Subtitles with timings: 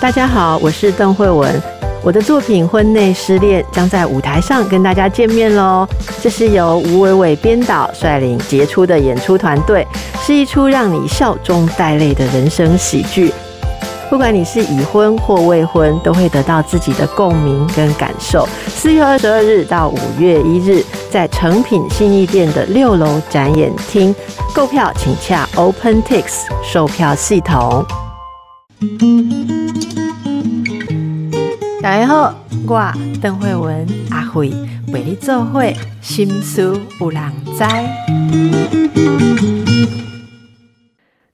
[0.00, 1.60] 大家好，我是邓慧文。
[2.04, 5.84] 我的作品《婚内失恋》将在舞台上跟大家见面喽。
[6.22, 9.84] 这是由吴伟伟编导率领杰出的演出团队，
[10.22, 13.34] 是一出让你笑中带泪的人生喜剧。
[14.08, 18.48] 不管你是已婚或未婚，都会得到自己的共鸣跟感受。
[18.68, 24.14] 四月二十二日到五月一日，在诚品信义店的六楼展演厅
[24.54, 26.24] 购票，请洽 OpenTix
[26.62, 27.84] 售票系统。
[31.88, 32.34] 大家好，
[32.66, 32.92] 我
[33.22, 34.50] 邓慧文阿慧
[34.92, 37.64] 陪你做会心思有人知。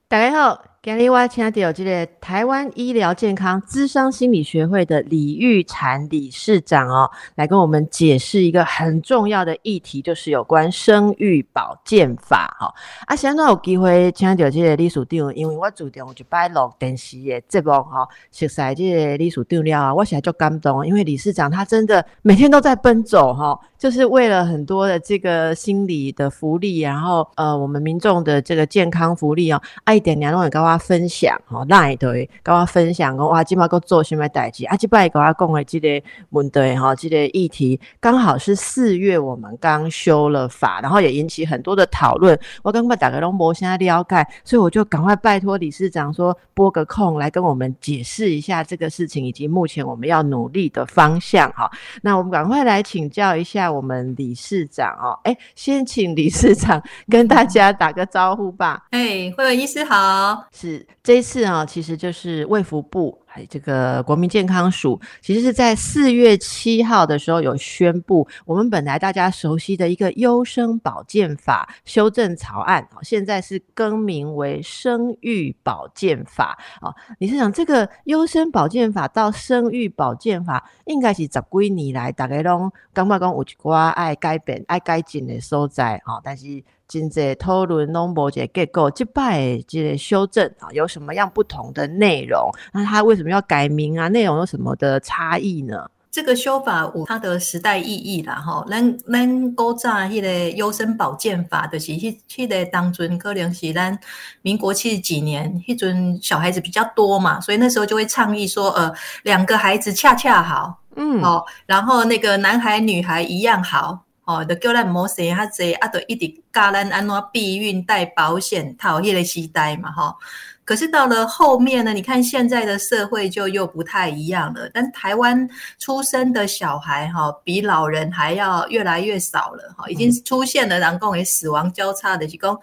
[0.07, 0.63] 大家好。
[0.85, 12.71] 今日我请到这个台湾医疗健康资商心理学会的李玉婵理事长哦，来跟我们解释一个很重要的议题，就是有关生育保健法哈。
[13.07, 30.74] 啊，现在有机会请到这个李署长，因为我注定就摆录电视的节目哈，实在这个李署长了啊，我现在就感动，因为理事长他真的每天都在奔走哈，就是为了很多的这个心理的福利，然后呃，我们民众的这个健康福利哦，爱点两种高啊。
[30.77, 34.65] 分享吼，来对，跟我分享讲哇，今麦个做什么代志？
[34.65, 42.37] 啊，即摆跟我讲的这个问题哈，这个议题刚好是四月我们刚修了法，然后也引起很多的讨论。
[42.63, 51.69] 我刚刚打个龙博现在了解，所以我就赶快拜托理事长说拨个空来跟我们解释一下这个事情，以及目前我们要努力的方向哈。
[52.01, 58.85] 那我们赶快来请教一下我们理事长哦，哎，先请理事长跟大家打个招呼吧。
[58.91, 60.45] 哎，慧文医师好。
[60.65, 76.93] 是这一次啊，其实就是卫福部还有这个国民健康署，其实是在四月七号的时候有宣布，我们本来大家熟悉的一个优生保健法修正草案现在是更名为生育保健法啊。
[77.19, 86.63] 你是想这个优生保健法到生育保健法，应该是十几年来大家拢感觉讲有一寡爱改变、爱改进的所在啊，但是。
[86.87, 92.49] 今在讨论拢无一个结构，这摆即个修正啊，有什么样不同的内容？
[92.71, 94.07] 那它为什么要改名啊？
[94.07, 95.89] 内容有什么的差异呢？
[96.11, 103.99] 这个修法有它的时代意义啦，吼，咱咱古早迄个优生保健法，就是迄迄个当阵可能是咱
[104.41, 114.04] 民国七十几年，迄阵小孩子比较多嘛，所以那时候就会倡议说，呃，两个孩子恰恰好，嗯，好，然后那个男孩女孩一样好。
[114.25, 120.15] 哦，就叫咱莫生遐济，啊，就一直教咱安怎避孕、戴保险套迄个时代嘛，吼。
[120.63, 124.67] 可是到了后面呢，你看现在的社会就又不太一样了。
[124.73, 125.47] 但台湾
[125.77, 132.59] 出生的小孩，哈，比老人还要越来越少了，哈，已经出现了人共为死亡交叉的，是讲。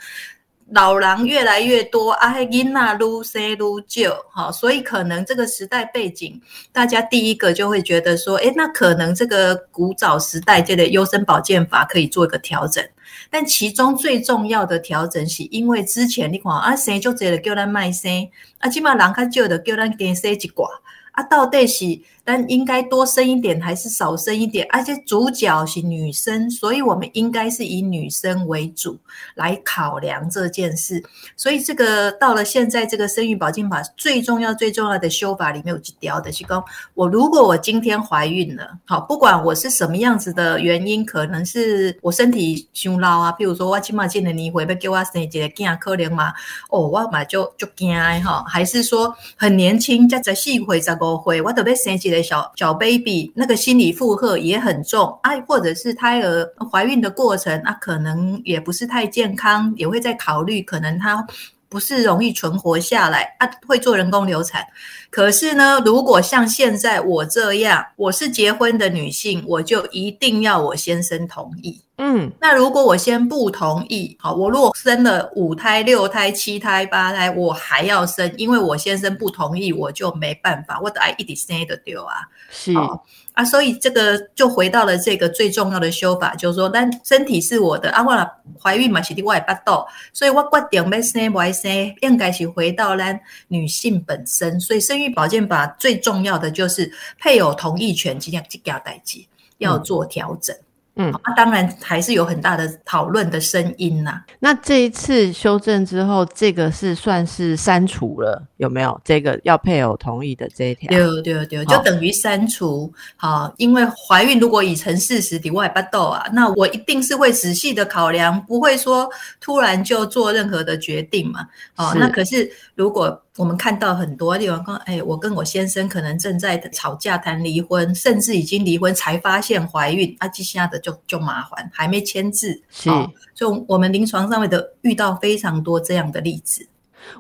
[0.71, 6.41] 老狼越来越多，阿黑因娜撸塞撸旧，哈，所以可能这个时代背景，
[6.73, 12.83] 大家第一个就会觉得说，哎，那可能这个古早时代这类优生保健法可以做一个调整，
[13.29, 18.11] 但其中最重要的调整是因为之前你看啊生就这了叫咱卖生，
[18.59, 20.69] 啊起码人较少的叫咱加生一挂。
[21.13, 21.85] 啊，到底是
[22.25, 24.67] 但应该多生一点还是少生一点？
[24.71, 28.99] 而且主角是女生，所以我们应该是以女生为主
[29.35, 31.03] 来考量这件事。
[31.37, 36.63] 所以这个到了现在，这个生育保健法最重要、最重要的修法里面有几条的，是讲
[36.95, 46.33] 我如果我今天怀孕了，好，不管我是什么样子的原因，可能是我身体伤老啊，譬如说我起码见了你会不会给我生一个囝可怜嘛？
[46.71, 50.93] 哦，我嘛就就惊哈，还是说很年轻，才才四岁十。
[51.01, 61.27] 我会，我特别生起的小小 baby，那个心理负荷也很重啊，或者是胎儿怀孕的过程，那可能也不是太健康，也会在考虑，可能他
[61.73, 64.63] 不是容易存活下来啊，会做人工流产。
[65.09, 71.81] 可是呢，如果像现在我这样，我是结婚的女性，我就一定要我先生同意。
[71.97, 82.17] 嗯，那如果我先不同意，好，我如果生了五胎、六胎、七胎、八胎，我还要生，因为我先生不同意，我就没办法，我得爱一直生的丢啊。
[82.51, 82.75] 是
[83.35, 88.31] 啊，所以这个就回到了这个最重要的修法，就是说，但身体是我的啊，我
[88.61, 93.19] 怀孕嘛是的，我也不懂，所以我决定要生不生，应该是回到咱
[93.49, 94.61] 女性本身。
[94.61, 99.27] 所以生育保健法最重要的就是配偶同意权，尽量去交代起，
[99.59, 100.55] 要做调整。
[100.95, 104.23] 那当然还是有很大的讨论的声音呐。
[104.39, 109.01] 那这一次修正之后，这个是算是删除了，有没有？
[109.03, 110.89] 这个要配偶同意的这一条？
[110.91, 112.93] 对对对，就等于删除。
[113.17, 119.09] 好，因为怀孕如果已成事实，的外不豆啊，那我一定是会仔细的考量，不会说
[119.41, 121.49] 突然就做任何的决定嘛。
[121.77, 132.91] 哦，那可是如果我们看到很多地方说，哎，我跟我先生可能正在吵架谈离婚，甚至已经离婚才发现怀孕，啊，接下的就就麻烦，还没签字，是，
[133.35, 136.67] 所以我们临床上面的遇到非常多这样的例子。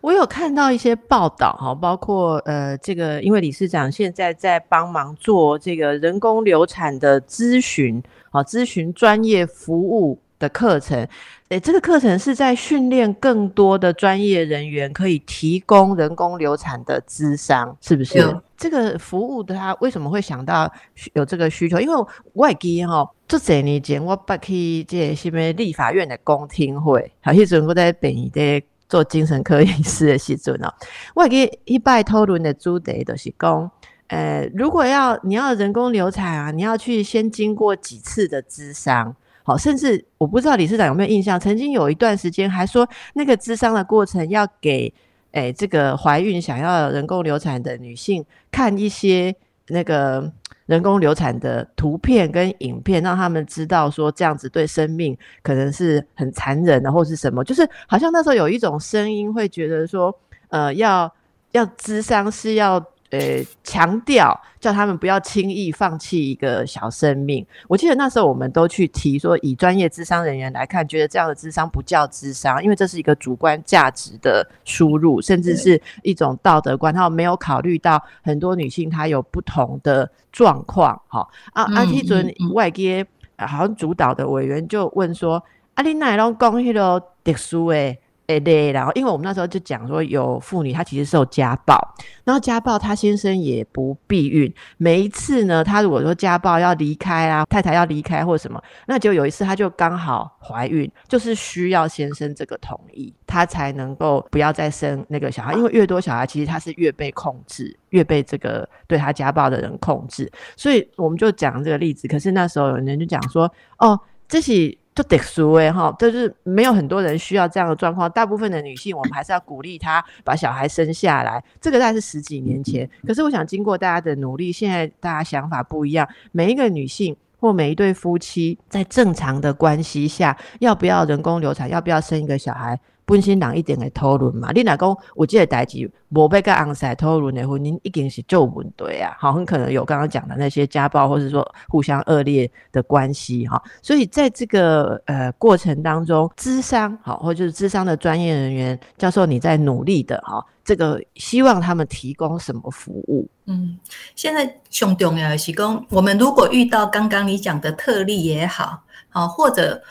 [0.02, 11.06] 我有看到一些报道哈，包括呃，这个因为理事长现在在帮忙做这个人工流产的咨询，好，咨询专业服务的课程，
[11.50, 18.36] 诶，这个课程是在训练更多的专业人员，可以提供人工流产的咨商，是不是？
[18.56, 20.68] 这个服务的他为什么会想到
[21.14, 21.78] 有这个需求？
[21.78, 28.62] 因为我也记哈，这几年前我不去这什么立法院的公听会，好，迄阵我在北医的。
[28.88, 30.68] 做精神科医师的时阵哦，
[31.14, 33.70] 我给一拜讨论的主题就是讲，
[34.08, 44.92] 呃，如果要你要人工流产啊，你要去先经过几次的咨商，好，甚至我不知道理事长有没有印象，曾经有一段时间还说那个咨商的过程要给，
[45.32, 49.34] 诶，这个怀孕想要人工流产的女性看一些
[49.68, 50.32] 那个。
[50.66, 60.16] 人工流产的图片跟影片，让他们知道说这样子对生命可能是很残忍的，或是什么，就是好像那时候有一种声音会觉得说，
[60.48, 61.12] 呃，要
[61.50, 62.82] 要智商是要。
[63.12, 67.46] 呃，强调叫他们不要轻易放弃一个小生命。
[67.68, 76.92] 我记得那时候我们都去提说，以专业智商人员来看，觉得这样的智商不叫智商，因为这是一个主观价值的输入，甚至是一种道德观。
[76.94, 80.98] 他没有考虑到很多女性她有不同的状况。
[81.08, 83.06] 哈啊，阿提准外界
[83.36, 85.44] 好像主导的委员就问说
[85.76, 91.76] ：“阿你奈拢讲迄个特殊诶？”对对，然后因为我们那时候就讲说，有妇女她其实受家暴，
[92.24, 94.50] 然后家暴她先生也不避孕。
[94.78, 105.52] 每一次呢，她如果说家暴要离开啊，太太要离开或者什么，那就有一次她就刚好怀孕，就是需要先生这个同意，她才能够不要再生那个小孩。
[105.52, 110.30] 因为越多小孩，其实她是越被控制，越被这个对她家暴的人控制。
[110.56, 112.08] 所以我们就讲这个例子。
[112.08, 114.78] 可是那时候有人就讲说，哦，这是。
[114.94, 118.10] 就特殊诶哈，就是没有很多人需要这样的状况。
[118.10, 121.42] 大部分的女性，我们还是要鼓励她把小孩生下来。
[121.60, 126.06] 这个大概是十几年前，可是我想经过大家的努力，现在大家想法不一样。
[126.30, 132.78] 每一个女性或每一对夫妻，在正常的关系下，要不要人工流产，要不要生一个小孩？
[133.04, 139.16] 本身人一定会讨论嘛，你若讲有这个代志，无被甲昂塞讨论的婚姻，一定是就问题啊。
[139.18, 143.62] 好，很可能有刚刚讲的那些家暴，或者说互相恶劣的关系哈。
[143.82, 153.28] 所以在这个呃过程当中，智商好，或就是智商的专业人员教授，你在努力的哈，这个希望他们提供什么服务？
[153.46, 153.76] 嗯，
[154.14, 159.82] 现在上重要的是讲，我们如果遇到刚刚你讲的特例也好，好或者。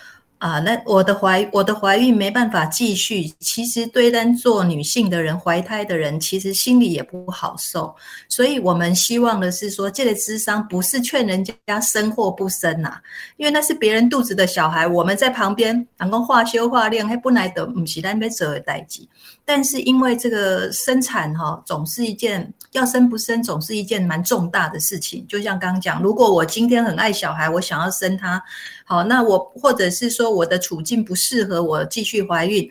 [0.41, 7.95] 啊，那我的怀我的怀孕没办法继续，其实对单做女性的人怀胎的人，其实心里也不好受。
[8.27, 12.99] 所以我们希望的是说，这个智商不是劝人家生或不生呐，
[13.37, 19.01] 因为那是别人肚子的小孩，我们在旁边能够化修化练，还不来得不是咱要做的代志。
[19.43, 25.25] 但是因为这个生产哈，总是一件要生不生，总是一件蛮重大的事情。
[25.27, 28.41] 就像刚刚讲，如果我今天很爱小孩，我想要生他。
[28.85, 32.69] 好，那我或者是说我的处境不适合我继续怀孕，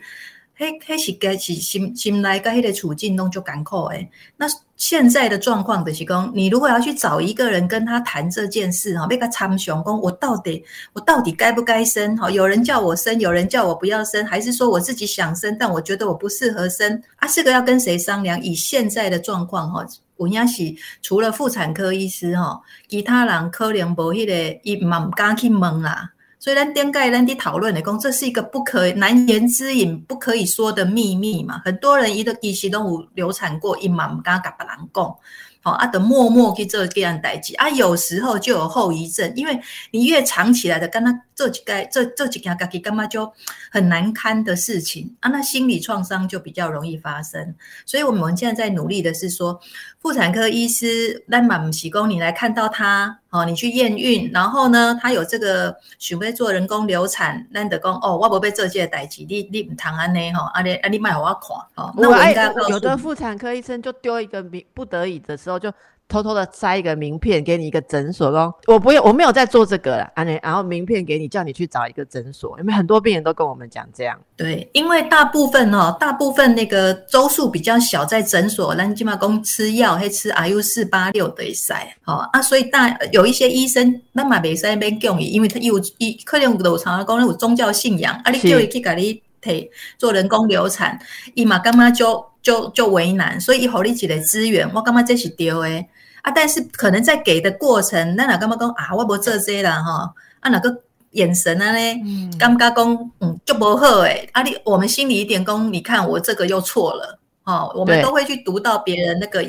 [0.61, 4.07] 嘿，嘿是该是心心来该的处境弄就赶快诶。
[4.37, 4.45] 那
[4.77, 12.15] 现在的状况就是讲，你如果要去找一个人跟他谈这件事哈，那个参详讲我到底我到底该不该生？
[12.15, 17.27] 哈，有人叫我生，有人叫我不要生，还是说我自己想生，但我觉得我不适合生啊？
[17.27, 18.39] 这个要跟谁商量？
[18.43, 19.83] 以现在的状况哈。
[20.17, 26.11] 有影是除了妇产科医师吼，其他人可能无迄个伊嘛唔敢去问啦。
[26.43, 31.61] 所以咱点解咱滴讨论的讲，这是一个不可难言之隐、不可以说的秘密嘛。
[31.63, 35.15] 很多人伊都其实都有流产过，伊嘛毋敢甲别人讲。
[35.63, 43.33] 好啊，得默默去做这样代志啊，有时候就有后遗症，因为你越藏起来的，跟他做几个、做做几件，自己干嘛就
[43.71, 47.55] 很难堪的事情啊，那心理创伤就比较容易发生。
[47.83, 49.59] 所以我们现在在努力的是说，
[49.99, 65.57] 妇产科医师来满提供你来看到他，哦，你去验孕，然后呢，他有这个准备做人工流产，那得讲哦，我不被做这个代志，你你唔谈安尼吼，啊你啊你卖我看，哦，那我应该有的妇产科医生就丢一个名不得已的时候。
[65.57, 65.73] 就
[66.11, 74.19] 偷偷的塞一个名片给你一个诊所咯，我不用，我没有在做这个了，啊，然后名片给你，叫你去找一个诊所，因为很多病人都跟我们讲这样。
[74.35, 89.21] 对，因为大部分哦，大部分那个周数比较小，在诊所，那起码公吃药，还吃 IU 四八六的塞，好啊，所以大有一些医生那嘛没塞没建议，因为他有一可能有常常讲有宗教信仰，啊，你叫伊去给你。
[89.43, 90.99] 提做人工流产，
[91.33, 95.83] 伊嘛干嘛就就就为难，所以好你一个资源，我干嘛这是丢诶
[96.21, 96.31] 啊？
[96.31, 98.93] 但是可能在给的过程，那哪干嘛讲啊？
[98.95, 100.49] 我无做这啦哈啊？
[100.49, 101.99] 哪个眼神啊嘞？
[102.39, 104.41] 刚刚讲嗯就不好诶啊！
[104.41, 109.45] 你我们心里一点讲，你看我这个又错了哦，我们都会去读到别人那个。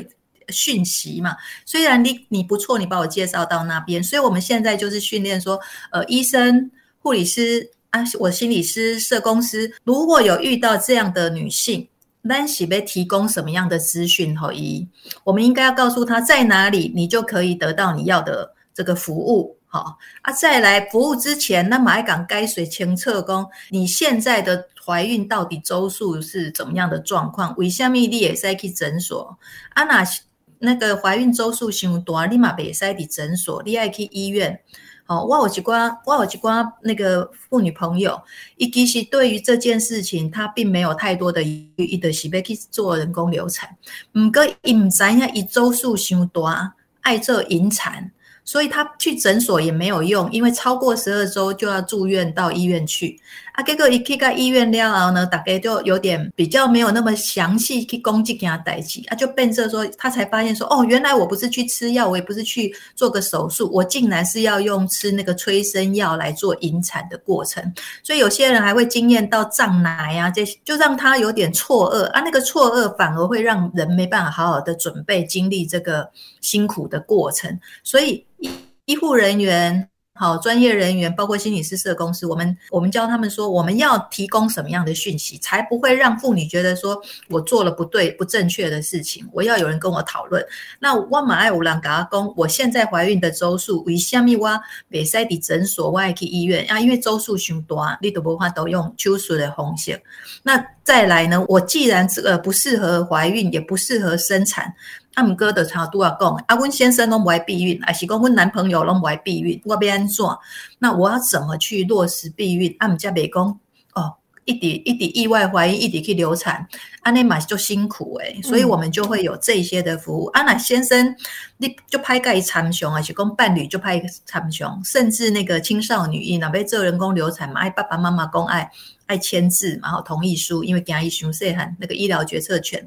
[0.49, 5.57] 讯息嘛，虽然你你不错，你把我介绍到那边，所以我们现在就是训练说，
[5.89, 11.87] 呃，医生、护理师啊，我心理师、社工师，如果有遇到这样的女性，
[12.25, 14.87] 那喜被提供什么样的资讯和一，
[15.25, 20.31] 我们应该要告诉他在哪里，你就可以得到你要的这个服务，好啊。
[20.31, 27.53] 再来服务之前，那马港该水清测工，你现在的怀孕到底周数是怎么样的状况？
[27.57, 29.37] 为什么你也在去诊所
[29.73, 29.83] 啊？
[29.83, 30.05] 那
[30.59, 34.61] 那个怀孕周数伤大，你嘛袂使伫诊所，你爱去医院。
[35.07, 38.21] 哦，我有一寡，我有一寡那个妇女朋友，
[38.57, 43.69] 伊其实对于这件事情，她并没有太多的伊的是要去做人工流产，
[44.13, 48.11] 毋过伊毋知影伊周数伤大，爱做引产。
[48.45, 53.17] 所以他去诊所也没有用，因为超过十二周就要住院到医院去。
[53.53, 67.63] 啊，结果一去到医院了后呢，大概就有点比较没有那么详细去攻击给他代起，啊，就变色说他才发现说，哦，原来我不是去吃药，我也不是去做个手术，我竟然是要用吃那个催生药来做引产的过程。
[68.01, 76.09] 所以有些人还会经验到胀奶啊，这就让他有点错愕啊，那个错愕反而会让人没办法好好的准备经历这个
[76.41, 78.25] 辛苦的过程，所以。
[78.85, 89.27] 医护人员，好，专业人员，包括心理师、社工师，我们我们教他们说，我们要提供什么样的讯息，才不会让妇女觉得说我做了不对、不正确的事情。
[89.33, 90.45] 我要有人跟我讨论。
[90.79, 94.35] 那我马爱五郎给他讲，我现在怀孕的周数为虾米？
[94.35, 99.99] 我北塞的诊所，我爱去医院啊，因为周数凶多，你都不怕都用手术的方式。
[100.43, 101.43] 那再来呢？
[101.47, 104.73] 我既然这个不适合怀孕，也不适合生产。
[105.13, 110.25] 阿姆哥的长度要讲，阿温先生拢不爱避孕，还是讲温男朋友拢不爱避孕，我要安怎？
[110.79, 112.75] 那我要怎么去落实避孕？
[112.79, 113.59] 阿姆家美讲
[113.93, 116.67] 哦，一滴一滴意外怀孕，一滴去流产，
[117.03, 120.25] 安内嘛就辛苦诶，所以我们就会有这些的服务。
[120.33, 121.15] 阿奶先生，
[121.57, 128.69] 你就拍个参熊，还是讲伴侣就拍一个长熊，甚至那个青少年，那被做人工流产嘛，爱爸爸妈妈公爱。
[129.05, 132.85] 爱签字，然后同意书，因为给他一熊塞罕那个医疗决策权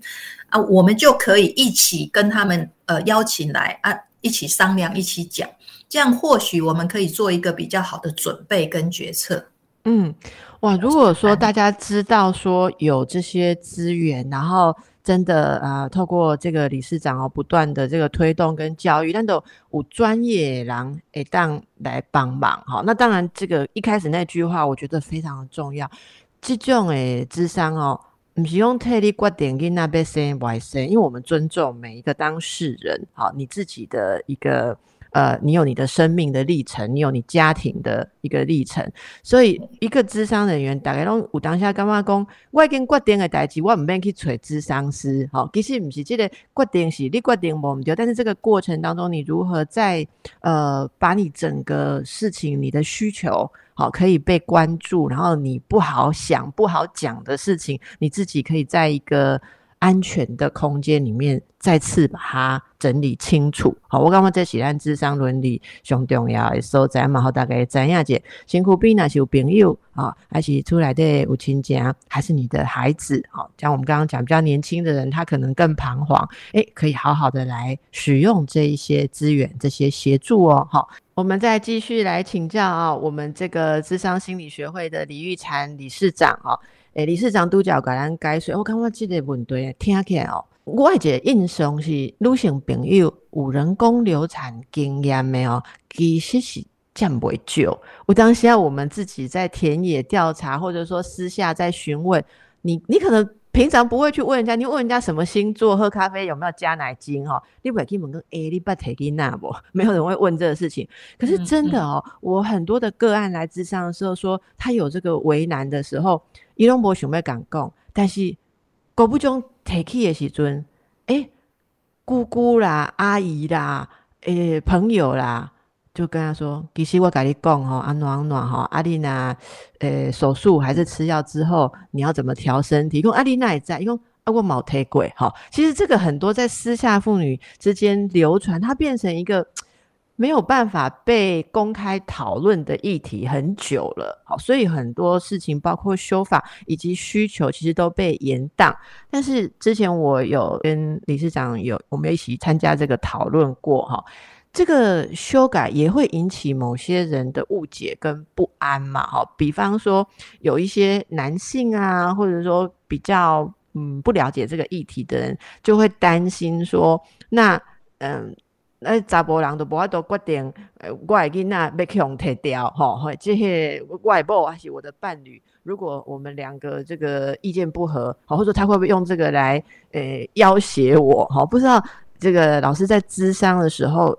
[0.48, 5.48] 啊，我们就可以一起跟他们呃邀请来啊，一起商量，一起讲，
[5.88, 9.46] 这样或许我们可以做一个比较好的准备跟决策。
[9.84, 10.14] 嗯，
[10.60, 14.76] 哇，如果说大家知道说有这些资源，然后。
[15.06, 19.34] 真的啊，透过这个理事长哦，不断的这个推动跟教育，但都
[19.70, 22.82] 有专业人诶当来帮忙哈。
[22.84, 25.88] 那当然，这个一开始那句话，我觉得非常的重要。
[26.40, 28.00] 这种诶智商哦，
[28.34, 34.76] 唔是用特例观点跟那边生外生，因为我们尊重每一个当事人，好，你自己的一个。
[35.16, 38.86] 呃，你有你的生命的历程，你有你家庭的一个历程，
[39.22, 50.06] 所以一个智商人员大概拢有当下干嘛讲，我已经决定的代志，我唔免去找智商师，好，其实唔是这个决定是你决定无唔对，但是这个过程当中，你如何在
[50.40, 59.40] 呃把你整个事情你的需求好可以被关注，然后你不好想不好讲的事情，你自己可以在一个。
[59.78, 63.76] 安全的空间里面，再次把它整理清楚。
[63.88, 68.20] 好，我刚刚在写案智商伦理上重要的所在嘛，好，大概怎样子？
[68.46, 73.22] 辛苦比那是有朋友啊，还是出来的母亲家，还是你的孩子？
[73.30, 76.26] 好，像我们刚刚讲比较年轻的人，他可能更彷徨。
[76.52, 80.66] 诶，可以好好的来使用这一些资源，这些协助哦。
[80.70, 86.58] 好，我们再继续来请教啊，我们这个智商心理学会的李玉婵理事长啊。
[86.96, 97.78] 诶，理事长拄则甲咱解说，我感觉即个问题听起来哦，我一个印象是女性朋友有人工流产经验的哦，其实是占袂少。
[98.06, 102.24] 我当下我们自己在田野调查，或者说私下在询问
[102.62, 107.42] 你，你可能平常不会去问人家，你问人家什么星座，喝咖啡有没有加奶精哈？
[107.62, 109.50] 你不会去问个诶，你不提给那不？
[109.72, 110.86] 没有人会问这个事情。
[111.18, 116.22] 可是真的哦，我很多的个案来咨商的时候，说他有这个为难的时候。
[116.56, 118.36] 伊拢无想要敢讲，但是
[118.94, 120.66] 果不中提起的时阵，
[121.06, 121.30] 诶，
[122.04, 123.88] 姑姑啦、阿姨啦、
[124.22, 125.50] 诶朋友啦，
[125.96, 129.34] 就跟他说：，其实我跟你讲吼，安暖暖吼，阿丽娜，
[129.78, 133.00] 呃手术还是吃药之后，你要怎么调身体？
[133.00, 135.32] 讲阿丽娜也在，因为啊我冇提过哈。
[135.50, 139.46] 其实这个很多在私下妇女之间流传，它变成一个
[140.16, 148.74] 没有办法被公开讨论的议题很久了，好，所以很多事情，包括修法以及需求，其实都被延宕。
[149.10, 154.04] 但是之前我有跟理事长有，我们一起参加这个讨论过，哈，
[154.56, 160.08] 这个修改也会引起某些人的误解跟不安嘛，哈，比方说
[160.40, 166.98] 有一些男性啊，或者说比较嗯不了解这个议题的人，就会担心说，
[167.28, 167.60] 那
[167.98, 168.34] 嗯。
[168.78, 179.60] 那查甫人都无法度决定，呃，我的囡仔要去用摕掉，吼，这些外婆还是我的伴侣，如果我们两个这个意见不合，好，或者他会不会用这个来，
[179.92, 181.82] 呃，要挟我，哈，不知道
[182.20, 184.16] 这个老师在咨商的时候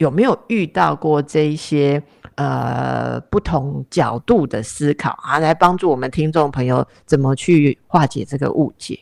[0.00, 2.02] 有没有遇到过这一些
[2.36, 8.98] 呃不同角度的思考啊，来帮助我们听众朋友怎么去化解这个误解。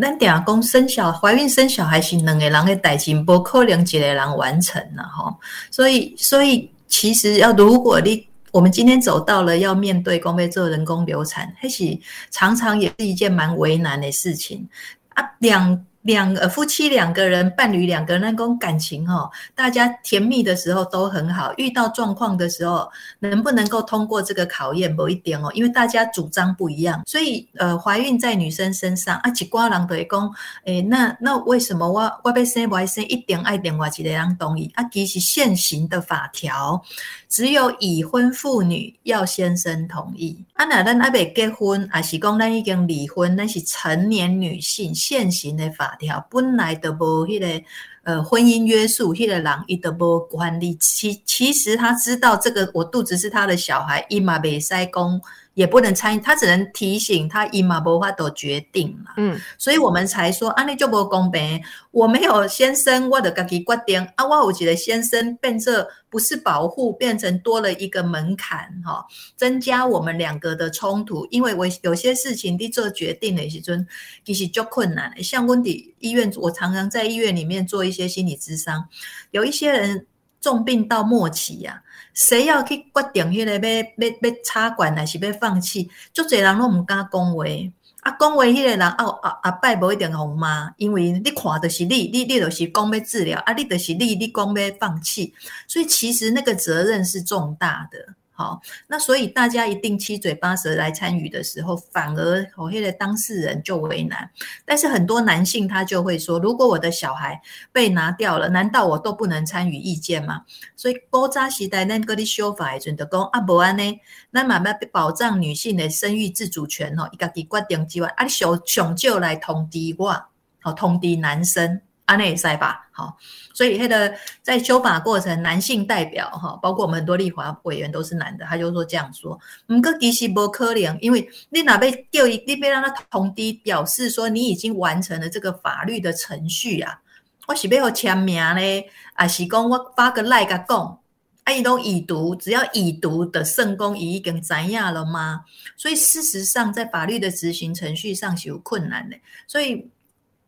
[0.00, 5.36] 咱定讲生小怀孕生小孩是两个人的代志，不可能一个人完成了哈。
[5.70, 11.84] 所以，所以其实要如果你我们今天走到了要面对公费做人工流产，还是
[12.30, 14.66] 常常也是一件蛮为难的事情
[15.10, 15.22] 啊。
[15.40, 15.84] 两。
[16.02, 22.90] 两呃夫妻两个人，伴侣两个人那种感情哦，大家甜蜜的时候都很好，遇到状况的时候，
[23.20, 30.28] 能不能够通过这个考验，某一点哦，因为大家主张不一样，所以呃，怀孕在女生身上啊，几瓜郎对讲，
[30.64, 34.82] 诶，那那为什么我我被生不爱生，一点爱点我几个人同意啊？
[34.90, 36.82] 其实现行的法条，
[37.28, 45.91] 只有已婚妇女要先生同意，啊，那咱阿未结婚，还是讲咱已经离婚，那是成年女性现行的法。
[46.30, 47.64] 本来的无迄个
[48.02, 50.74] 呃婚姻约束，迄个人伊都无管理。
[50.76, 55.20] 其其实他知道这个，我肚子是他的小孩，伊嘛未使讲。
[55.54, 59.12] 也不能参与，他只能提醒他伊马无法都决定嘛。
[59.16, 61.62] 嗯，所以我们才说安利就不公平。
[61.90, 69.04] 我没有先生，我的自己决定啊，我有觉得先生变这不是保护，变成多了一个门槛哈，
[69.36, 71.26] 增加我们两个的冲突。
[71.30, 73.86] 因为我有些事情你做决定的时阵，
[74.24, 75.12] 其实就困难。
[75.22, 78.88] 像温迪医院，我常常在医院里面做一些心理咨商，
[79.32, 80.06] 有一些人
[80.42, 81.82] 重病到末期呀。
[82.12, 85.88] 谁要去决定迄个要要要插管还是要放弃？
[86.12, 87.44] 足侪人拢毋敢讲话，
[88.02, 95.32] 啊，讲话迄个人哦，啊啊拜无一定红骂，因为你看的是你，你你就是讲要治疗，啊，你就是你，你讲要放弃，
[95.66, 98.14] 所以其实那个责任是重大的。
[98.42, 104.28] 好，那所以大家一定七嘴八舌来参与的时候，反而我黑的当事人就为难。
[104.64, 110.42] 但是很多男性他就会说，如果我的小孩被拿掉了，难道我都不能参与意见吗？
[110.74, 114.00] 所以高扎时代那个的修法准的讲啊，不安呢，
[114.32, 120.24] 那慢慢保障女性的生育自主权哦，一个决定之外，啊，想想就来通知我，
[120.60, 121.80] 好通知男生。
[122.04, 123.16] 安内塞吧，好，
[123.54, 124.12] 所以他的
[124.42, 129.38] 在修法过程，男性代表哈，包括我们很多立法委员都是男的，他就说这样说，
[129.68, 137.00] 唔个其实不可能，因为你哪被调一，你被让他同低，表示说你已经完成了这个法律的程序啊，
[137.46, 140.98] 我是要签名嘞，啊是讲我发个赖个讲，
[141.44, 145.44] 啊伊都已读，只要已读的圣公已经怎样了吗？
[145.76, 149.88] 所以事实上在法律的执行程序上是有困难的，所以。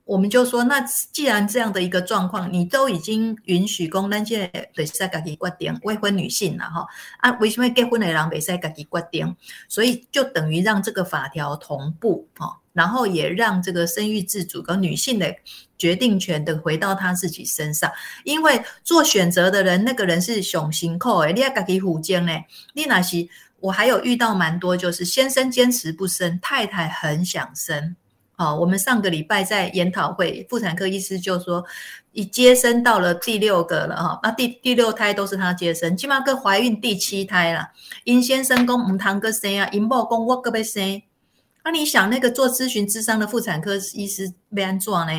[0.04, 0.78] 我们就说，那
[1.12, 6.86] 既然这样的一个状况，你都已经允许公单界的在家己决定未婚女性了哈
[7.20, 9.34] 啊，为什么结婚的人没在家己决定？
[9.66, 15.34] 所以就等于让这个法条同步哈，然后也让这个生育自主跟女性的
[15.78, 17.90] 决定权的回到她自己身上。
[18.24, 22.30] 因为做选择的人，那个人是雄心扣诶，你要家己负责呢。
[22.74, 23.26] 你那是
[23.58, 27.96] 我还有遇到蛮多，就是先生坚持不生，太太很想生。
[28.36, 31.64] 好，我们上个礼拜在研讨会，妇产科医师就说，
[32.10, 37.68] 已接生到了第六个了哈，那第第六胎都是他接生，起码跟怀孕第七胎了。
[38.02, 41.00] 殷先生公唔堂个生啊，殷某公我个要生。
[41.64, 45.12] 那你想那个做咨询智商的妇产科医师要安怎呢？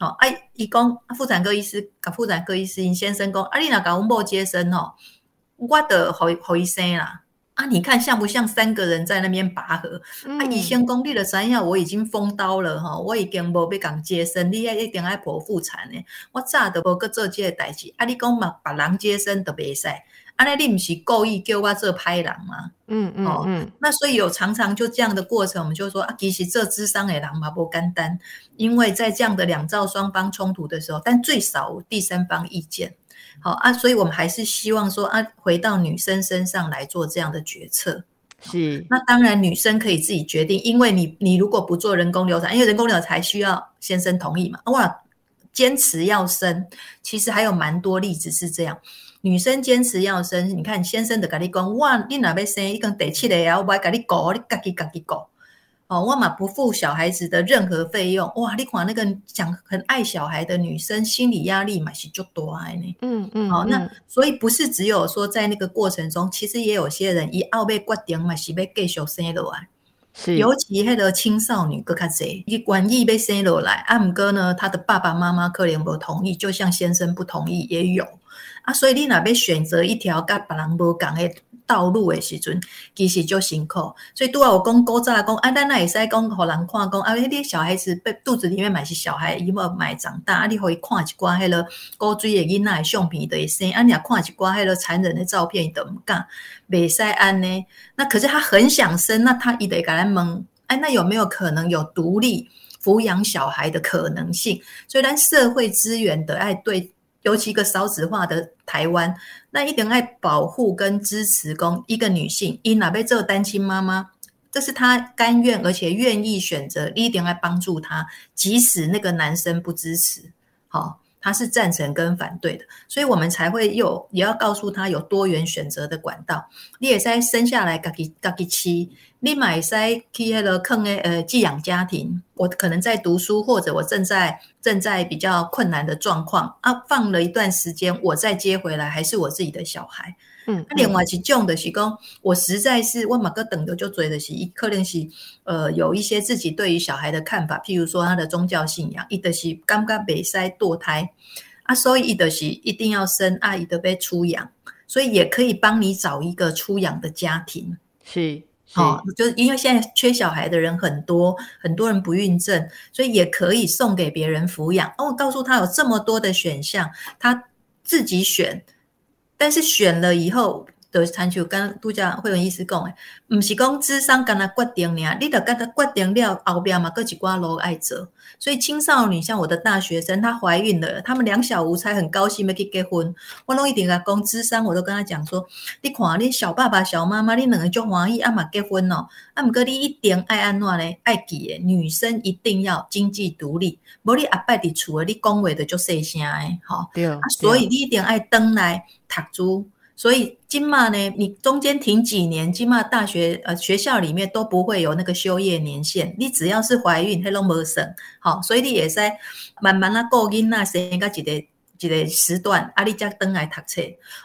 [0.00, 4.92] 哦，哎，伊讲妇产科医师，甲妇产科医师殷先生讲，啊，你若甲阮某接生哦，
[5.56, 7.22] 我得好好医生啦。
[7.56, 10.00] 啊，你看像不像三个人在那边拔河？
[10.38, 15.98] 啊，以前功力的三样我已经封刀了哈，我已经无被讲接生，你还一定爱剖腹产呢。
[16.32, 17.92] 我早都无去做这个代志。
[17.96, 19.88] 啊，你讲嘛，把人接生都袂使，
[20.36, 22.72] 啊，尼你不是故意叫我做拍人吗？
[22.88, 23.72] 嗯嗯嗯。
[23.80, 28.18] 那所以有常常就这样的过程，我们就说啊，其实这智商的人嘛不简单，
[28.56, 32.94] 因为在这样的两造双方冲突的时候，但最少第三方意见。
[33.40, 38.04] 好啊，所以我们还是希望说啊，回到女生身上来做这样的决策。
[38.42, 44.60] 是，那当然女生可以自己决定，因为你你如果不做人工流产，因为人工流产需要先生同意嘛。
[44.66, 45.02] 哇，
[45.52, 46.66] 坚持要生，
[47.02, 48.78] 其实还有蛮多例子是这样。
[49.22, 55.28] 女生坚持要生，你看先生的跟你讲，哇，你哪边生一根第七的啊，我跟你搞，你自己自己搞。
[55.88, 58.56] 哦，我嘛不付小孩子的任何费用，哇！
[58.56, 62.96] 你看那个讲很爱小孩的女生，心理压力嘛是就多爱呢。
[63.02, 63.48] 嗯嗯。
[63.48, 69.68] 好，那所以不是只有说在那个过程中，其实也有些人一奥被决定嘛是被继续生落来。
[70.12, 70.36] 是。
[70.38, 78.04] 尤其那个青少年更卡济，一愿意被生落来，阿姆哥呢，他的爸爸妈妈可能不同意，就像先生不同意也有
[78.66, 78.72] 啊。
[78.74, 81.34] 所以你若要选择一条甲别人无共的？
[81.68, 82.60] 道路的时阵，
[82.94, 91.66] 其实就辛苦，所以拄啊有讲古早讲，啊，咱那会使讲，互人看讲，啊，迄啲小孩子被肚子里面买是小孩，伊要买长大，啊，你可以看一寡迄个
[91.98, 96.24] 古水的囡仔的相片，的生，啊，你若看一寡迄个残忍的照片，都唔敢，
[96.70, 97.66] 袂使安呢。
[97.96, 102.48] 那可是他很想生，那他伊得甲咱问，哎，那有没有可能有独立
[102.80, 104.62] 抚养小孩的可能性？
[104.86, 106.92] 所以咱社会资源的爱对。
[107.26, 109.12] 尤其一个少子化的台湾，
[109.50, 114.10] 那一定爱保护跟支持公一个女性，因哪被做单亲妈妈，
[114.52, 120.30] 这是她甘愿而且愿意选择，一定爱帮助她，即使那个男生不支持，
[120.68, 121.00] 好。
[121.26, 126.48] 他是赞成跟反对的，所以我们才会有也要告诉他有多元选择的管道。
[126.78, 140.14] 你也在生下来，自己自己吃，你买在去那个坑诶呃寄养家庭，我可能在读书，或者我正在正在比较困难的状况啊，放了一段时间，我再接回来，还是我自己的小孩。
[140.48, 145.04] 嗯，那另外一种的是讲，我实在是我马个等的就追的是，可能是
[145.42, 151.10] 呃有一些自己对于小孩的看法，譬如说他的宗教信仰，一的是刚刚被塞堕胎
[151.64, 154.48] 啊，所以一的是一定要生，阿姨的被出养，
[154.86, 164.88] 所以也可以帮你找一个出养的家庭，是，好，就是因为现在缺小孩的人很多，很多人不孕症，所以也可以送给别人抚养。
[164.96, 167.42] 哦，告诉他有这么多的选项，他
[167.82, 168.62] 自己选。
[169.36, 170.66] 但是选了以后
[171.00, 172.94] 的参就跟度假会有意思讲诶，
[173.28, 178.08] 唔是讲智商跟他决定呢，你得跟他决定了后边嘛，各几挂路爱走。
[178.38, 183.14] 所以青少年像我的大学生，她怀孕了，他们两小无猜，很高兴要去结婚。
[183.46, 185.46] 我弄一点个讲智商，我都跟他讲说，
[185.80, 189.06] 你看你小爸爸、小妈妈，你两个就欢喜，阿嘛结婚哦。
[189.34, 190.96] 阿姆哥，你一定爱安怎呢？
[191.04, 196.86] 爱记诶，女生一定要经济独立，无你阿伯伫厝诶，你讲话的就细声诶，吼。
[196.92, 197.18] 对啊。
[197.38, 199.70] 所以你一定爱登来读书。
[199.96, 206.14] 所以金马呢，你中间停几年，金马大学呃学校里面都不会有那个休业年限。
[206.18, 209.18] 你只要是怀孕，黑龙没生，好，所以你也在
[209.62, 211.32] 慢慢啊过囡仔生一个一个
[211.78, 213.80] 一个时段，阿里加登来读册。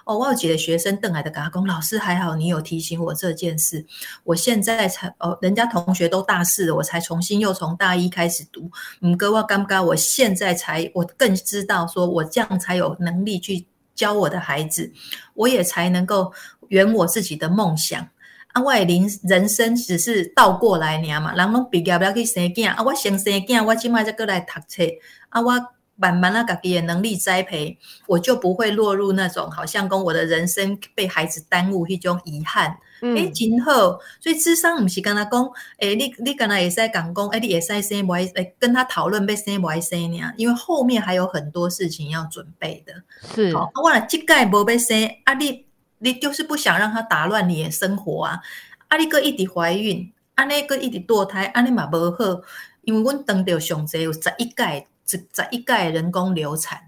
[0.06, 3.86] 哦，我有几个学生登来的，跟他讲，老师还好，你有提醒我这件事。
[4.26, 8.70] 我现在才哦，人家同学都大四了，我才重新又从大一开始读。
[9.00, 13.66] 嗯，哥，我刚刚我现在才我更知道，说我这样才有能力去。
[14.02, 14.92] 教我的孩子，
[15.36, 16.34] 我也才能够
[16.70, 18.08] 圆我自己的梦想。
[18.54, 18.88] 啊，我人
[19.24, 24.84] 人生只是倒过来尔嘛，人拢毕业不要去生囝，啊，我先生囝，我今麦再过来读册，
[25.30, 25.52] 啊，我
[25.96, 27.78] 慢慢啊，家己的能力栽培，
[28.08, 32.78] 我就不会落入那种好像跟我的人生被孩子耽误一种遗憾。
[33.02, 35.44] 诶，真好，所以智商不是跟他讲，
[35.80, 40.32] 诶，你你跟他也在讲讲，诶，你也在生不爱，诶，跟他讨论被生不爱生呢？
[40.38, 42.94] 因为后面还有很多事情要准备的。
[43.34, 45.66] 是，好，我了这盖不被生，啊，你
[45.98, 48.40] 你就是不想让他打乱你的生活啊？
[48.88, 52.42] 啊，你个一直怀孕，啊，那个一直堕胎，啊，你嘛无好，
[52.84, 56.80] 因为阮当着上济有十一盖，十十一届人工流产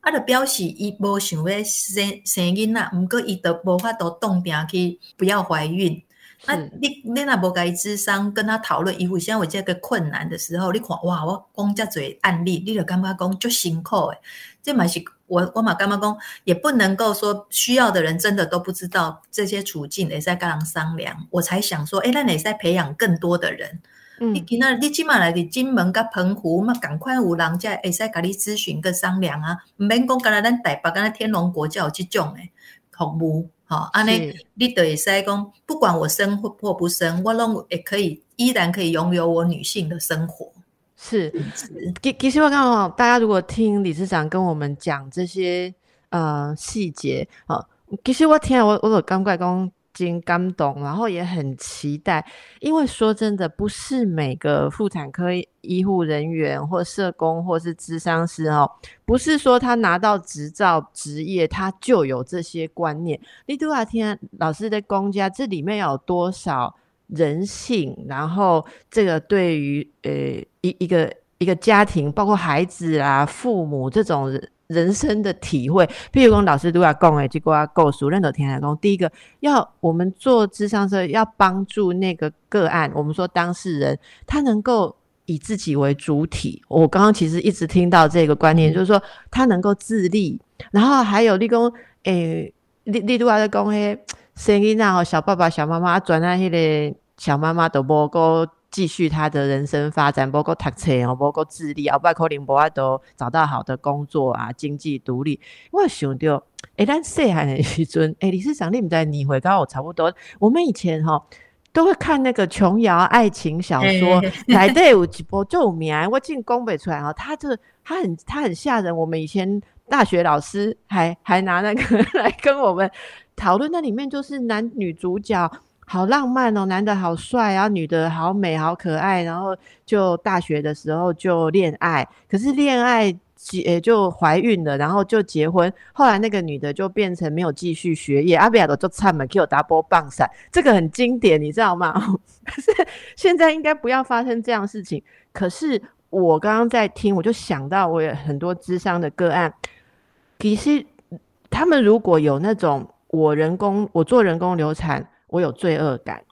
[0.00, 6.02] 啊，就表示伊无想要生生囡仔，毋过伊都无法度冻定去不要怀孕。
[6.46, 14.18] 啊你你若无甲伊智商跟他讨论，伊为现在有这个困难的时候，你看哇，我讲遮侪案例，你就感觉讲足辛苦诶。
[14.62, 21.14] 这嘛是我我嘛感觉讲，也不能够说需要的人真的都不知道这些处境，也在跟人商量。
[21.28, 23.78] 我才想说，诶，咱也在培养更多的人。
[24.26, 32.50] 你今仔你即马来伫金门甲澎湖，嘛赶快有人才会使甲你咨询跟商量啊，毋免讲干那咱台北干那天龙国才有即种诶
[32.90, 40.52] 服务，吼，安尼你就会使讲，不管我生或不生，我拢也可以依然可以拥有我女性的生活。
[40.96, 41.32] 是，
[42.02, 45.74] 其其实我刚好大家如果听理事长跟我们讲这些
[46.10, 47.66] 呃细节，啊，
[48.04, 49.72] 其实我听我我有感觉讲。
[49.92, 52.24] 经感动，然后也很期待，
[52.60, 55.28] 因为说真的，不是每个妇产科
[55.60, 58.70] 医护人员或社工或是咨商师哦，
[59.04, 63.20] 不是说他拿到执照职业，他就有这些观念。
[63.46, 66.74] 你都要听老师的公家，这里面有多少
[67.08, 67.96] 人性？
[68.08, 70.10] 然后这个对于呃
[70.60, 74.30] 一一个一个家庭，包括孩子啊、父母这种
[74.70, 75.84] 人生的体会。
[76.12, 84.94] 譬如讲老师都要讲诶，结果要告诉任何听来讲，第一个要我们做智商车，要帮助那个个案，我们说当事人他能够
[85.26, 86.62] 以自己为主体。
[86.68, 91.70] 我刚刚其实一直听到这个观念，就是说他能够自立，然后还有立功
[92.04, 92.52] 诶，
[92.84, 93.98] 立立都要在讲诶，
[94.36, 98.46] 声音啊，小爸爸、小妈妈转那些的小妈妈都无够。
[98.70, 105.40] 继续他的人生发展，包括读册哦，包括自立，后拜可能无法都找到好的工作啊，经济独立。
[105.72, 106.42] 我想到，
[106.76, 110.14] 诶，咱细汉的时阵，诶，理事长，你们在你回刚我差不多。
[110.38, 111.20] 我们以前哈
[111.72, 118.96] 都会看那个琼瑶爱情小说，来对有几部就名，我进宫北出来哈，他这他很他很吓人。
[118.96, 122.88] 我们以前大学老师还还拿那个 来跟我们
[123.34, 125.50] 讨论，那里面就是男女主角。
[125.92, 141.92] 好浪漫哦，男的好帅啊，女的好美好可爱，然后就大学的时候就恋爱，可是恋爱结就怀孕了，然后就结婚，后来那个女的就变成没有继续学业，阿比亚的就唱嘛给我打波棒伞，这个很经典，你知道吗？
[142.46, 142.70] 可是
[143.16, 145.02] 现在应该不要发生这样事情。
[145.32, 149.52] 可是我刚刚在听，我就想到我有很多智商的个案，
[150.38, 150.86] 其实
[151.50, 155.04] 他们如果有那种我人工我做人工流产。
[155.30, 156.22] 我有罪恶感，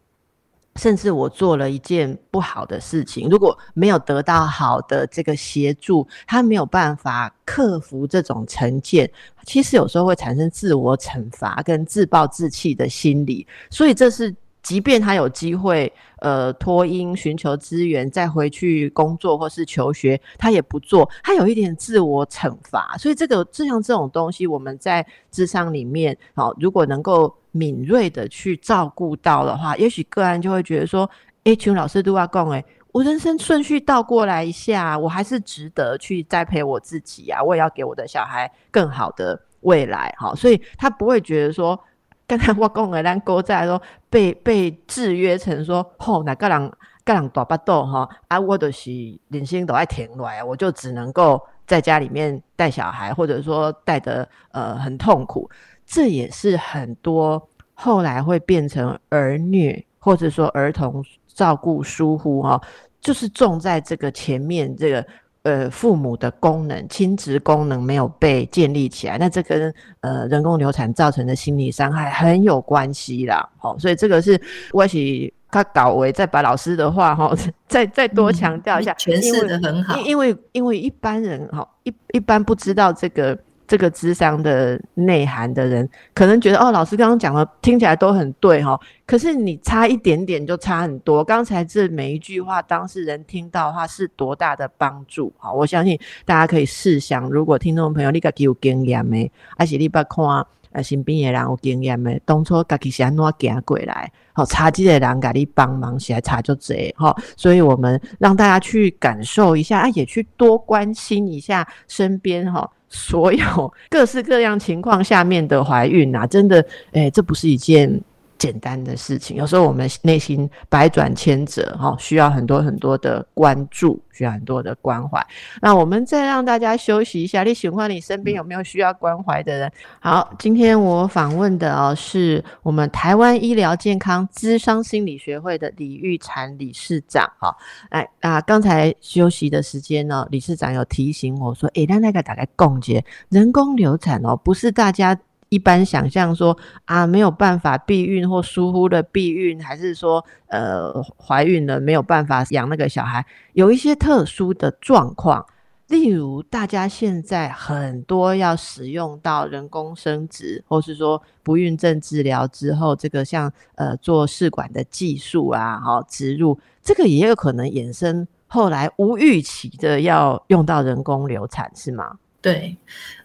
[0.77, 9.11] 甚至我做了一件不好的事情，如果没有得到好的这个协助，他没有办法克服这种成见，
[9.47, 14.35] 其实有时候会产生自我惩罚跟自暴自弃的心理，所以这是。
[14.69, 22.95] 即便他有机会，呃，脱音寻求资源，再回去工作或是求学，他也不做，他有一点自我惩罚。
[22.99, 31.09] 所以这个就像这种东西，我们在智商里面，好，如果能够敏锐的去照顾到的话，也许个案就会觉得说，
[31.45, 41.83] 哎，群老师都要讲，哎，我人生顺序倒过来一下，我还是值得去栽培我自己啊，我也要给我的小孩更好的未来，好，所以他不会觉得说。
[42.29, 48.91] 刚才我讲的，咱哥在说被被制约成说，吼，哪个人个人大不肚哈，啊，我就是
[49.29, 55.49] 人生都爱停来，我就只能够在家里面带小孩，或者说带的呃很痛苦，
[55.87, 62.61] 这也是很多后来会变成儿虐，或者说儿童照顾疏忽哈，
[63.01, 65.05] 就是重在这个前面这个。
[65.49, 73.49] 呃，父母的功能、亲职功能没有被建立起来，那这跟呃人工流产造成的心理伤害很有关系啦。
[73.57, 74.39] 好，所以这个是
[74.73, 77.35] 我是他搞为再把老师的话哈，
[77.67, 79.97] 再再多强调一下，诠释的很好。
[80.01, 83.39] 因为因为一般人哈一一般不知道这个。
[83.69, 91.23] 这个智商的内涵的人，可能觉得哦，老师刚刚讲的听起来都很对哈，可是你差一点点就差很多。
[91.23, 95.31] 刚才这每一句话，当事人听到的话是多大的帮助？
[95.37, 107.15] 好，我相信大家可以试想，如果听众朋友你个有经验的，而且你不看呃身边的人有经验没，当初家己是安怎行过来，好，差几个人给你帮忙，起来差就这哈。
[107.37, 112.71] 所以我们让大家去感受一下，啊，也去多关心一下身边哈。
[112.89, 118.01] 所有各式各样情况下面的怀孕啊，真的，哎，这不是一件。
[118.39, 125.25] 简单的事情，有时候我们内心百转千折，哈，需要很多很多的关注，需要很多的关怀。
[125.61, 127.43] 那我们再让大家休息一下。
[127.43, 129.73] 你喜欢你身边有没有需要关怀的人？
[130.01, 137.29] 好，今天我访问的哦，是我们台湾医疗健康资商心理学会的李玉婵理事长。
[137.39, 137.55] 哈，
[137.91, 145.19] 哎啊，刚才休息的时间呢，理事长有提醒我说，诶，那那个大概共结人工流产哦，不是大家。
[145.49, 155.47] 一般想象说啊，没有办法避孕或疏忽的避孕，还是说呃怀孕了没有办法养那个小孩，有一些特殊的状况，
[155.87, 172.19] 例如大家现在很多要使用到人工生殖，或是说不孕症治疗之后，这个像呃做试管的技术啊，好植入，这个也有可能衍生后来无预期的要用到人工流产，是吗？
[172.41, 172.77] 对，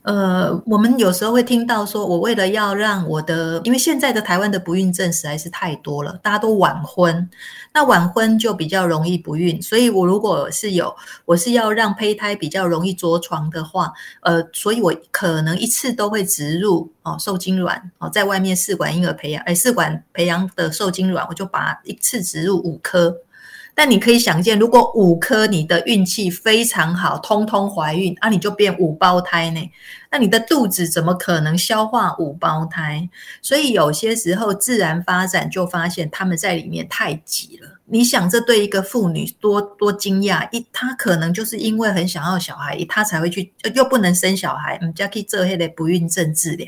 [0.02, 7.30] 呃，我们有时候会听到说，我为了要让我的，因为现在的台湾的不孕症实在是太多了，大家都晚婚，
[7.72, 10.94] 那晚婚就比较容易不孕，所以我如果是有，
[11.26, 23.16] 我是要让胚胎比较容易着床的话，呃，所以我可能一次都会植入哦受精卵哦，在外面试管婴儿培养，哎，试管培养的受精卵，我就把一次植入五颗。
[23.76, 29.60] 但你可以想见，如果五颗你的运气非常好，通通怀孕啊，你就变五胞胎呢。
[30.12, 33.10] 那你的肚子怎么可能消化五胞胎？
[33.42, 37.70] 所以有些时候自然发展就发现他们在里面太急了。
[37.86, 40.48] 你想，这对一个妇女多多惊讶！
[40.52, 46.68] 一她可能就是因为很想要小孩，她才会去，又不能生小孩，唔加去做迄个不孕症治疗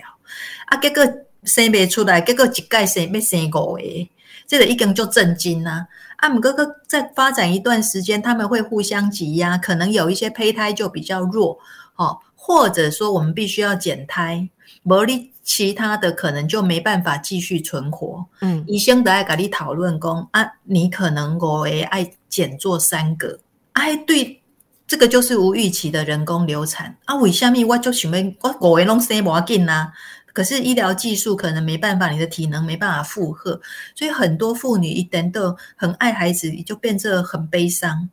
[0.66, 0.78] 啊。
[0.78, 1.04] 结果
[1.44, 4.10] 生不出来，结果一盖生没生五个，
[4.48, 5.86] 这个一根就震惊啦。
[6.30, 11.58] 姆哥哥在发展一段时间，他们会互相挤压，可能有一些胚胎就比较弱，
[11.96, 14.50] 哦，或者说我们必须要减胎，
[14.84, 18.26] 无你其他的可能就没办法继续存活。
[18.42, 23.40] 嗯，医生都爱跟你讨论讲啊，你可能我会爱减做三个，
[23.74, 24.42] 哎，对，
[24.88, 27.16] 这个就是无预期的人工流产啊。
[27.16, 29.92] 为什么我就想要我五个拢生无要紧啊？
[30.36, 33.58] 可是医疗技术可能没办法，你的体能没办法负荷，
[33.96, 38.10] 所以很多妇女一等到很爱孩子，就变得很悲伤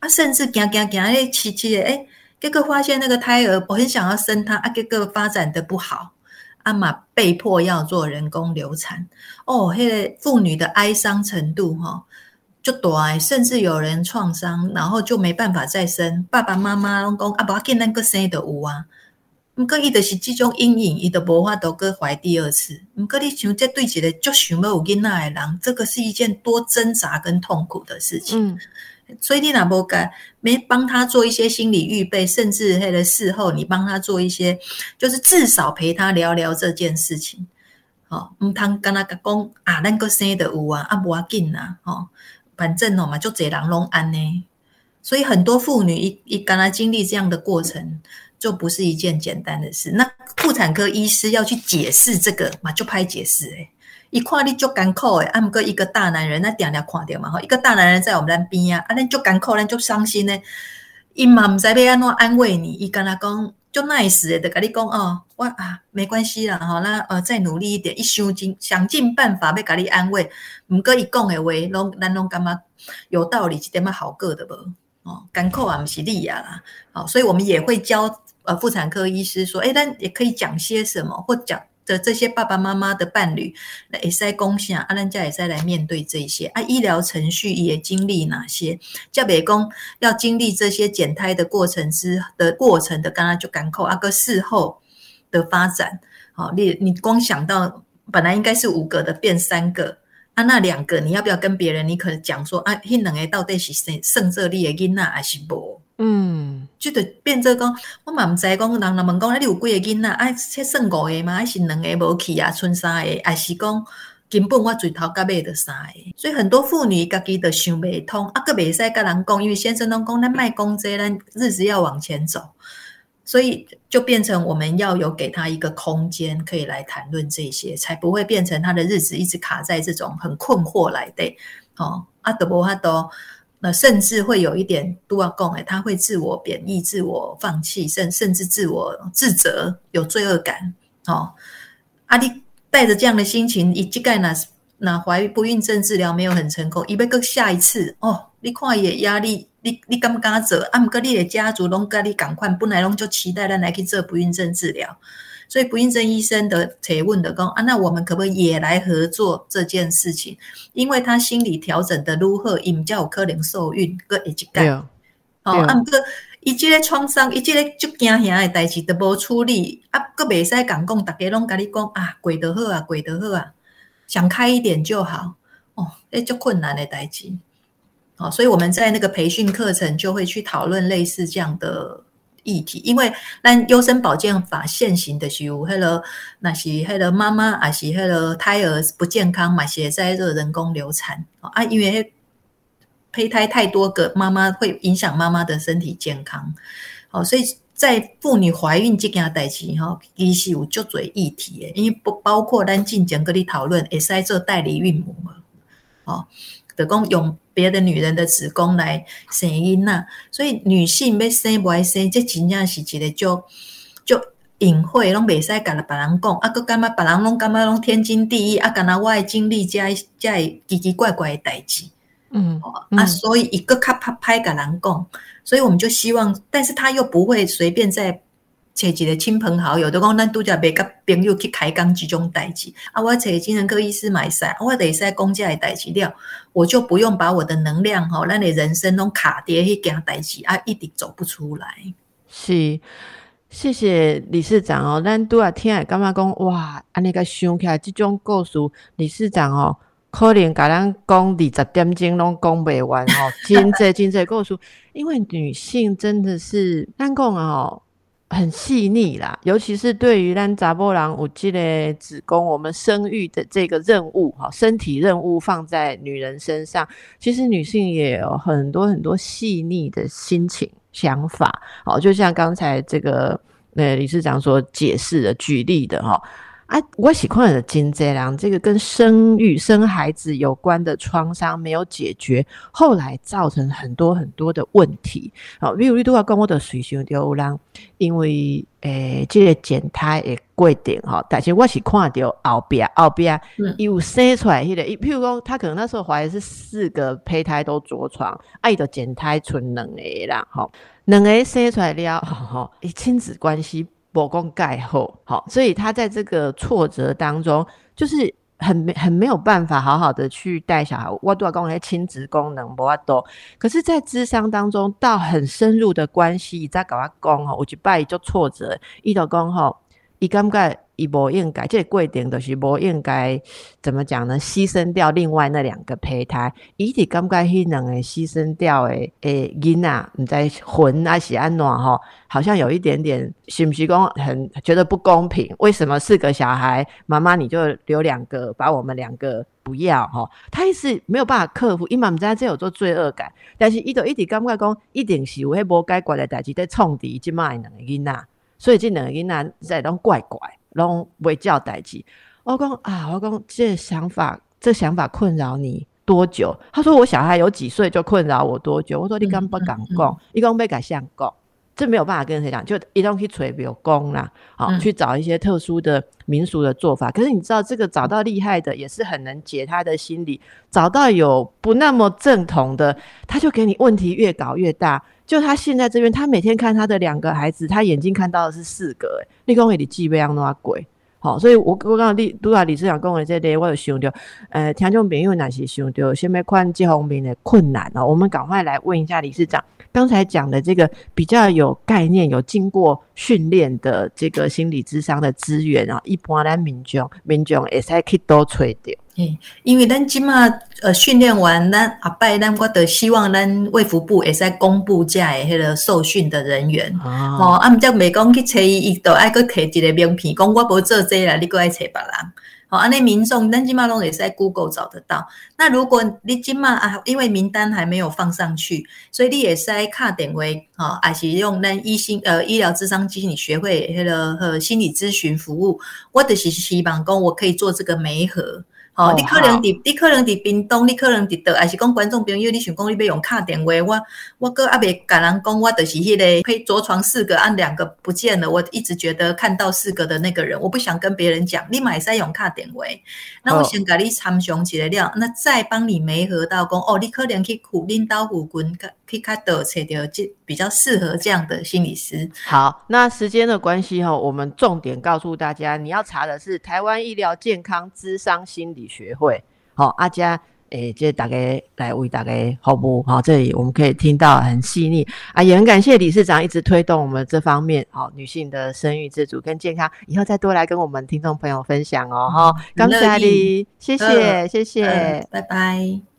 [0.00, 2.06] 啊，甚至行行行诶，七七的哎，
[2.38, 6.12] 结果发现那个胎儿，我很想要生他啊，结果发展的不好，
[6.64, 9.08] 阿妈被迫要做人工流产
[9.46, 12.04] 哦，那个妇女的哀伤程度哈
[12.62, 18.84] 就大，甚至有人创伤，然后就没办法再生，爸爸妈妈拢讲啊，不要见那个生的有啊。
[19.56, 22.80] 毋过伊就是即种阴影，伊都无法度个怀第二次。
[22.94, 28.58] 毋过你想，这对一个就想要有囡仔的人，这个是一件多挣扎跟痛苦的事情。
[29.20, 30.10] 所以你若无该
[30.40, 34.58] 没帮他做一些心理预备，甚至迄个事后，你帮他做一些，
[34.96, 37.46] 就是至少陪他聊聊这件事情。
[38.08, 39.18] 哦，毋通跟他讲
[39.64, 42.08] 啊，咱个生的有啊，啊无要紧啊，哦，
[42.56, 44.44] 反正哦嘛，就这人拢安呢。
[45.02, 48.00] 所以很多妇女一一跟他经历这样的过程。
[48.42, 49.92] 就不是一件简单的事。
[49.92, 50.04] 那
[50.36, 53.70] 妇产科医师要去解释这个嘛，就拍解释诶。
[54.10, 57.40] 一看你就干苦诶，按个一个大男人，那点点看掉嘛哈。
[57.40, 60.36] 一个大男人在我们那边啊，啊，那就干苦，那就伤心呢。
[61.14, 70.28] 伊嘛唔知要安怎安慰你，伊跟他讲就 nice 诶，就跟你讲哦，我啊没关系啦哈，那呃再努力一点，一想尽想尽办法要跟你安慰。
[70.66, 72.60] 唔过伊讲诶话，拢咱拢感觉
[73.10, 78.20] 有道理，一点嘛好过的无哦，干苦啊唔是你啊啦，好，所以我们也会教。
[78.44, 83.54] 呃，妇产科医师说，哎，但也可以讲些什么，或讲的这些爸爸妈妈的伴侣，
[83.90, 88.78] 那也在共享，阿兰家也在来面对这些啊，医疗程序也经历哪些？
[89.10, 94.80] 叫北公要经历这些减胎的过程之的过程的，刚刚就赶扣阿哥事后
[95.30, 96.00] 的发展，
[96.32, 99.98] 好，你你光想到本来应该是五个的变三个
[100.34, 101.86] 啊，那两个你要不要跟别人？
[101.86, 105.81] 你可能讲说啊，那两个到底是胜胜这里的囡仔还是无？
[105.98, 107.72] 嗯，就得变做讲，
[108.04, 110.08] 我嘛毋知讲，人人问讲，你有几个囡仔？
[110.08, 111.34] 啊才算五个吗？
[111.36, 112.50] 还是两个无去啊？
[112.50, 113.84] 剩三个，还是讲
[114.28, 116.12] 根本我最头甲尾的三个？
[116.16, 122.40] 所以很多妇女家己都想袂通，啊，个袂使甲人讲，因为先生拢讲，咱卖讲这，咱日子要往前走，
[123.24, 131.36] 所以就变成我们要有给他一个空间，可以来谈论这些，才不会变成他的日子一直卡在这种很困惑来的。
[131.76, 133.08] 哦，啊，德伯哈都。
[133.64, 140.74] 那甚至会有一点都要共诶，他会自我贬义、自我放弃，甚甚至自我自责，有罪恶感。
[141.06, 141.32] 哦，
[142.06, 142.28] 阿弟
[142.70, 144.34] 带着这样的心情，一即盖那
[144.78, 150.58] 那怀不孕症治疗没有很成功，伊要个下一次哦，你看也压力，你你敢不敢做？
[150.72, 154.98] 啊，毋过你的家族拢甲你赶快，本来拢就期待咱来去做不孕症治疗。
[155.52, 160.34] 所以不孕症医生的提问的讲啊，那我们可不可以也来合作这件事情？
[160.72, 164.66] 因为他心理调整的如何，伊较有可能受孕，个一级干。
[165.42, 165.92] 哦，啊，毋过
[166.40, 173.52] 伊即个创伤，伊即个就惊吓的代志都无处理，啊，个袂使讲讲，大家拢甲你讲啊，过得好啊，过得好啊，
[174.06, 175.34] 想开一点就好。
[175.74, 177.30] 哦，诶，足困难的代志。
[178.16, 182.04] 哦，所以我们在那个培训课程就会去讨论类似这样的。
[182.44, 186.02] 议题，因为咱优生保健法现行的是有迄个，
[186.40, 192.12] 那是迄个妈妈也是迄个胎儿不健康嘛，写在这人工流产啊，因为
[193.12, 196.54] 胚胎太多个，妈妈会影响妈妈的身体健康。
[197.10, 197.42] 哦，所以
[197.74, 205.36] 在妇女怀孕这件代志哈，其实有足多议题的，因为不包括咱进前跟你讨论，会使做代理孕母嘛，
[206.04, 206.26] 哦。
[206.74, 213.42] 的讲用别的女人的子宫来生婴呐，所以女性要生不爱生，这真正是一个就
[214.04, 214.20] 就
[214.58, 219.80] 隐晦，拢袂使甲别人讲，啊，佮感觉别人拢感觉拢天经地义，啊，敢若我的经历遮
[220.18, 220.30] 遮
[220.66, 221.84] 奇奇怪怪的代志，
[222.30, 222.60] 嗯，
[222.90, 225.06] 啊，所以一个卡拍拍甲人讲，
[225.44, 228.20] 所以我们就希望，但是他又不会随便在
[228.74, 232.72] 找一个亲朋好友，都讲咱拄则袂甲朋友去开讲即种代志。
[232.92, 236.14] 啊，我找精神科医师买使，我得使讲遮个代志了，
[236.52, 241.66] 我就不用把我的能量吼，咱的人生拢卡伫迄件代志啊，一直走不出来。
[242.28, 242.80] 是，
[243.50, 245.02] 谢谢理事长哦。
[245.04, 248.58] 咱拄啊听诶，感觉讲哇，安尼个想起来，即种故事，
[248.96, 249.76] 理事长哦。
[250.10, 254.54] 可能甲咱讲二十点钟拢讲不完 吼，真济真济故事，
[254.92, 257.80] 因为女性真的是咱讲哦，
[258.32, 273.38] 很细腻啦，尤其是对于让查波郎有即个子宫，我们生育的这个任务哈，身体任务放在女人身上，其实女性也有很多很多细腻的心情想法，好，就像刚才这个
[273.76, 276.20] 呃理事长所解释的举例的哈。
[276.72, 285.30] 啊，我喜欢的金这良，这个跟生育、生孩子有关的创伤没有解决，后来造成很多很多的问题。
[285.60, 287.58] 好，比如你都要讲我的水性有人，
[287.98, 293.38] 因为诶，这个检胎的规定哈，但是我是看到后边后边
[293.76, 300.66] 有生出来迄个，譬如讲他可能那时候怀的是四个胚胎都着床，爱的检胎存两个啦，哈，
[301.04, 303.86] 两个生出来了，哈，亲子关系。
[304.12, 311.08] 我公盖后，好，所以他在这个挫折当中，就是很没很没有办法好好的去带小孩。
[311.22, 313.24] 我都要讲那些亲子功能，我都。
[313.58, 319.76] 可是，在智商当中，到很深入的关系，再搞他讲吼，我就拜就挫折，伊就讲吼，
[320.18, 320.78] 伊感觉。
[320.96, 323.40] 伊无应该，这个规定就是无应该
[323.80, 324.38] 怎么讲呢？
[324.38, 332.00] 牺牲掉另外那两个胚胎，伊直感觉迄两个牺牲掉诶诶囡仔，毋知魂啊是安怎吼？
[332.28, 335.54] 好像有一点点，是不是讲很觉得不公平？
[335.58, 340.28] 为什么四个小孩，妈妈你就留两个，把我们两个不要吼？
[340.50, 348.24] 他一是没有办法克服，伊嘛毋知这有做罪恶感，但是伊就一直感觉讲，一定是有迄无解决的代志在创敌即卖两个囡仔，
[348.58, 350.38] 所以这两个囡仔在拢怪怪。
[350.72, 352.04] 拢未叫代志，
[352.44, 356.54] 我讲啊，我讲这想法，这想法困扰你多久？
[356.72, 359.00] 他说我小孩有几岁就困扰我多久？
[359.00, 360.18] 我说你敢不敢讲？
[360.32, 361.32] 一共被改相讲，
[361.76, 367.10] 这没有办法跟谁讲，就一定去捶比如公啦，好去找一些特殊的民俗的做法。
[367.10, 372.96] 可是你知道，这个找到厉害的也是很能解他的心理，找到有不那么正统的，
[373.26, 375.02] 他就给你问题越搞越大。
[375.32, 379.18] 就他现在这边，他每天看他的两个孩子，他眼睛看到的是四个。
[379.18, 380.86] 哎，你讲你记不样那么贵？
[381.20, 384.12] 好，所以我我刚刚李拄啊李市长跟我这里，我有想到，
[384.50, 398.92] 呃，听众朋友哪些想到，先别看这方面的困难哦，我们赶快来问一下李市长，刚才讲的这个比较有概念、有经过训练的这个心理智商的资源啊，一般咱民众民众会使去多揣着。
[399.16, 400.48] 诶，因为咱即马
[400.80, 412.32] 呃训练完，咱阿拜咱我得希望咱卫福部会使公布遮诶迄个受训的人员，哦，啊毋则袂讲去找伊，伊都爱去摕一个名片，讲我无做这啦，你佫爱找别人。
[412.70, 415.28] 哦，安尼民众咱即马拢也是在 Google 找得到。
[415.58, 425.78] 那如果你即马啊，因为名单还没有放上去，所以你也是在卡点位，哦，还是用咱医心呃医疗智商心理学会迄个和心理咨询服务，
[426.12, 428.64] 我就是希望讲我可以做这个媒合。
[428.94, 433.98] 哦，你可能伫，你可能伫屏东，你可能伫倒，还是讲观众朋友，你想讲你要用卡电话，我
[434.38, 442.84] 我哥阿未甲人讲，我就是迄个可以着床四个，按两个不见了，我一直觉得看到四个的那个人，我不想跟别人讲，你买使用卡电话，
[443.42, 448.76] 那我先甲你参详起来了，那再帮你媒合到讲，哦，你可能去苦领导虎棍，
[449.12, 452.30] 可以卡倒找到这比较适合这样的心理师。
[452.46, 458.88] 好，那时间的关系哈，我们重点告诉大家，你要查的是台湾医疗健康智商心理。
[458.88, 459.42] 学会
[459.74, 460.38] 好，阿佳
[460.68, 462.30] 诶，这大概来为大家
[462.62, 476.11] 服务好，这里我们可以听到很细腻啊，也很感谢理事长一直推动我们这方面好女性的生育自主跟健康，以后再多来跟我们听众朋友分享哦哈，感谢你，谢谢谢谢，拜拜。